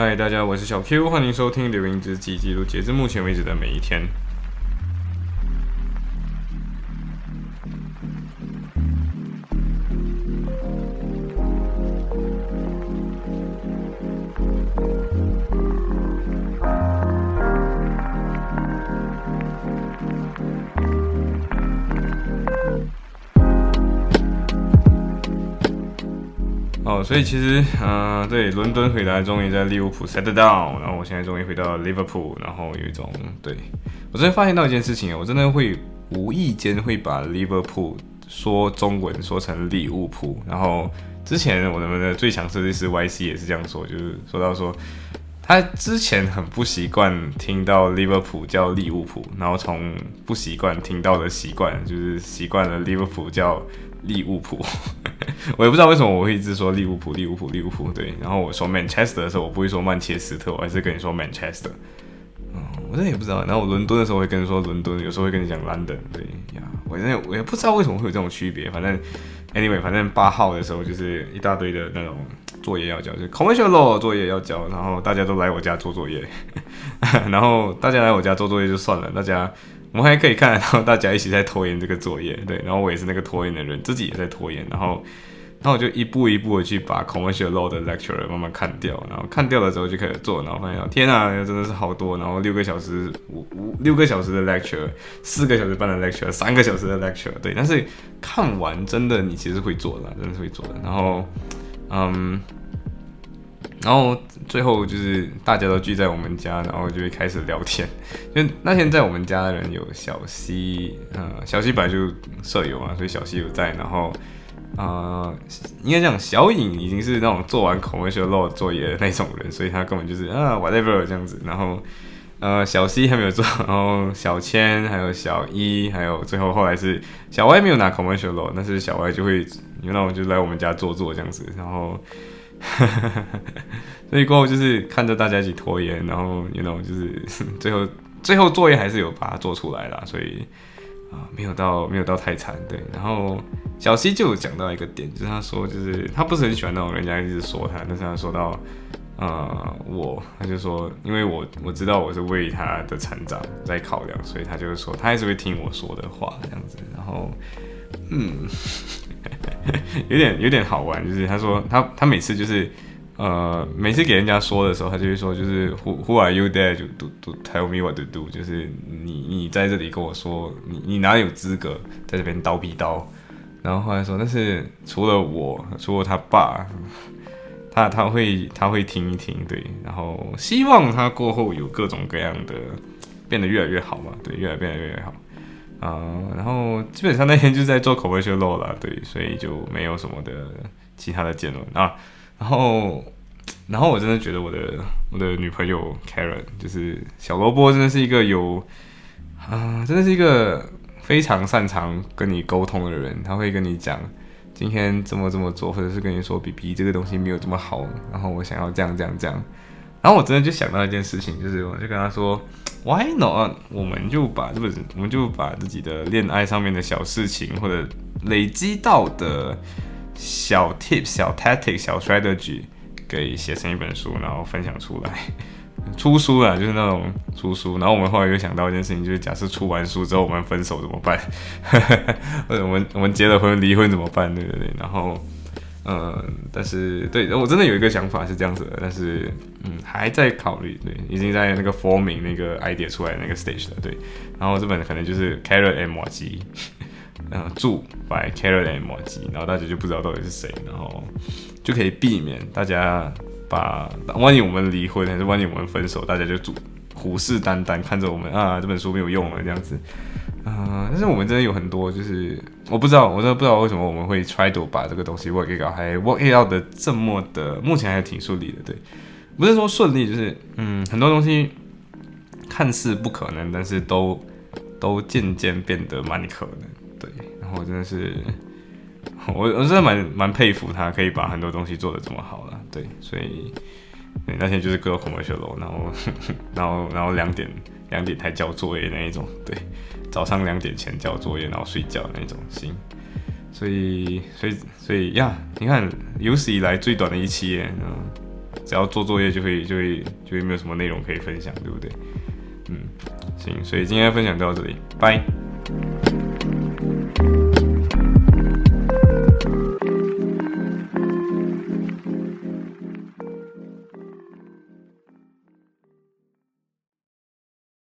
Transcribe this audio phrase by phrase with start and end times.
[0.00, 4.06] 嗨，大家，我是小 Q，欢迎收听《流云之记》，记录截至目前为止的每一天。
[26.88, 33.54] 哦，所以其实，嗯、对，伦敦回来，终于在利物浦 set down，然后我现在终于回到 Liverpool，然后有一种，对
[34.10, 37.94] 我真的发现到一件事情，我真的会无意间会把 Liverpool
[38.26, 40.90] 说中文说成利物浦，然后
[41.26, 44.74] 之前我们的最强设计师 YC 也是这样说，就是说到说。
[45.48, 49.94] 他之前很不习惯听到利物浦叫利物浦，然后从
[50.26, 53.62] 不习惯听到的习惯，就是习惯了利物浦叫
[54.02, 54.62] 利物浦。
[55.56, 57.90] 我也不知道为什么我会一直说利物浦、利物浦、利物浦。
[57.92, 61.70] 对，然后我说 Manchester 的时候，我不会说曼切斯特，我还是跟你说 Manchester。
[62.52, 62.60] 嗯，
[62.90, 63.42] 我真也不知道。
[63.46, 65.96] 然后我伦敦的时候会跟你说伦敦，有时候会跟你讲 London。
[66.12, 66.24] 对
[66.56, 68.70] 呀，我真我也不知道为什么会有这种区别。
[68.70, 69.00] 反正
[69.54, 72.18] anyway，反正八号的时候就是一大堆的那种
[72.62, 76.22] 作业要交，就 commercial law 作业要交，然后大家都来我家做作业，
[77.30, 79.52] 然后大家来我家做作业就算了，大家
[79.92, 85.04] 我们还可以看得到大家一起在拖延这个作业，对，然后我也是那个拖延的人，自己也在拖延，然后。
[85.60, 94.88] 然后我就一步一步的去把 commercial law 的 lecture 慢慢看掉，然后看掉了之后就开始做，然后发现天啊，真的是好多，然后六个小时五五六个小时的 lecture，
[95.24, 97.84] 四个小时半的 lecture，三个小时的 lecture，对，但是
[98.20, 100.76] 看完真的你其实会做的，真的是会做的。
[100.80, 101.28] 然后，
[101.90, 102.40] 嗯，
[103.82, 107.88] 然后最后就是大家都聚在我们家，然后就会开始聊天。
[108.34, 114.12] 因为那天在我们家的人有小西，呃，小西本来就舍友嘛，所以小西有在，然后。
[114.76, 115.34] 呃，
[115.82, 121.40] 应该讲小颖已经是那种做完 commercial law 作业的那种人，所以他根本就是啊 whatever 这样子。
[121.42, 121.82] 然后
[122.40, 127.00] 呃小 C 还没有做，然后小千还有小一，还有最后后来是
[127.30, 129.40] 小 Y 没有拿 commercial law，但是小 Y 就会
[129.82, 131.44] 有那种就来我们家坐坐这样子。
[131.56, 131.98] 然后
[134.10, 137.22] 所以过后就是看着大家一起拖延，然后 you know 就是
[137.60, 137.86] 最后
[138.22, 140.46] 最后作业还是有把它做出来了，所以。
[141.10, 142.78] 啊，没有到没有到太惨，对。
[142.92, 143.40] 然后
[143.78, 148.60] 小西就有讲到一个点，就是他说，就是他不是很喜欢那种人家一直说他，但是他说到，
[149.18, 156.78] 呃，我，他就说，因为我我知道我是为他的成长在考量，所以他就是说，他还是会听我说的话这样子。
[156.94, 157.30] 然后，
[158.10, 158.46] 嗯，
[160.08, 162.70] 有点有点好玩，就是他说他他每次就是。
[163.18, 168.30] 呃，每次给人家说的时候，他就会说，就是 Who Who are you there to do to tell me what to do？
[168.30, 173.02] 就是你你在这里跟我说，你你哪有资格在这边叨逼叨？
[173.60, 176.64] 然后后来说，但是除了我，除了他爸，
[177.78, 182.54] 他他会他会听一听，对，然后希望他过后有各种各样的
[183.28, 185.12] 变得越来越好嘛，对，越来变得越来越好
[185.80, 186.12] 啊。
[186.34, 190.32] 然后基本上那天就在做口味修漏了，对，所以就没有什么的
[190.96, 191.94] 其他的结论啊。
[192.38, 193.04] 然后，
[193.68, 194.58] 然后我真的觉得我的
[195.10, 198.66] 我的女朋友 Karen 就是小萝卜，真的是一个有
[199.38, 200.68] 啊，真的是一个
[201.00, 203.22] 非常擅长跟你沟通的人。
[203.22, 204.00] 他会跟你讲
[204.58, 209.40] 今天怎么怎么做，或者是跟你说 B B 这个东西没有这么好，然后我想要这样这样这样。
[210.02, 212.44] 然后我真的就想到一件事情，就是我就跟他说
[212.82, 213.52] ，Why not？
[213.70, 217.88] 我们就把这个，我们就把自己的恋爱上面的小事情，或者
[218.22, 219.56] 累积到的。
[220.20, 222.62] 小 tips、小 tactic、小 strategy，
[223.06, 225.12] 给写成一本书，然后分享出来，
[225.96, 227.02] 出书了，就是那种
[227.36, 227.78] 出书。
[227.78, 231.18] 然后我们后来又想到一件事情，就是假设出完书之后我们分手怎么办？
[232.48, 234.32] 或者我们我们结了婚离婚怎么办？
[234.34, 234.70] 对对对。
[234.78, 235.18] 然后，
[235.84, 236.22] 嗯，
[236.52, 239.32] 但是对我真的有一个想法是这样子的，但是
[239.64, 243.96] 嗯还在考虑，对，已经在那个 forming 那个 idea 出来那个 stage 了，对。
[244.38, 246.40] 然后这本可能就是 carrot and 马吉。
[247.30, 251.04] 然后住 by Carol and 摩吉，然后大家就不知道到底是谁，然后
[251.62, 253.12] 就可以避免大家
[253.48, 256.54] 把万一我们离婚还是万一我们分手，大家就主
[256.94, 259.78] 虎视眈眈看着我们啊，这本书没有用了这样子
[260.44, 260.88] 啊。
[260.90, 268.58] 但是我们真的有很多，就是我不知道，我真的不知道为什么我们会 try to 把这个东西 work it out，还 work it out 的这么的，目前还挺顺利的。
[268.64, 268.76] 对，
[269.36, 271.50] 不是说顺利，就是嗯，很多东西
[272.48, 274.20] 看似不可能，但是都
[274.80, 276.68] 都渐渐变得蛮可能。
[276.98, 277.08] 对，
[277.40, 278.12] 然后真的是，
[279.32, 282.47] 我我真的蛮蛮佩服他，可以把很多东西做的这么好。
[282.70, 283.52] 对，所以
[284.26, 285.92] 对那天就是各个 commercial，然后
[286.54, 287.48] 然后然后两点
[287.90, 289.56] 两点才交作业那一种，对，
[290.10, 292.74] 早上两点前交作业，然后睡觉那一种，行。
[293.50, 295.88] 所以所以所以呀，你看
[296.20, 297.96] 有史以来最短的一期耶，嗯，
[298.64, 301.90] 只要做作业就会就会就会没有什么内容可以分享，对不对？
[302.68, 302.76] 嗯，
[303.36, 305.37] 行，所以今天的分享就到这里，拜。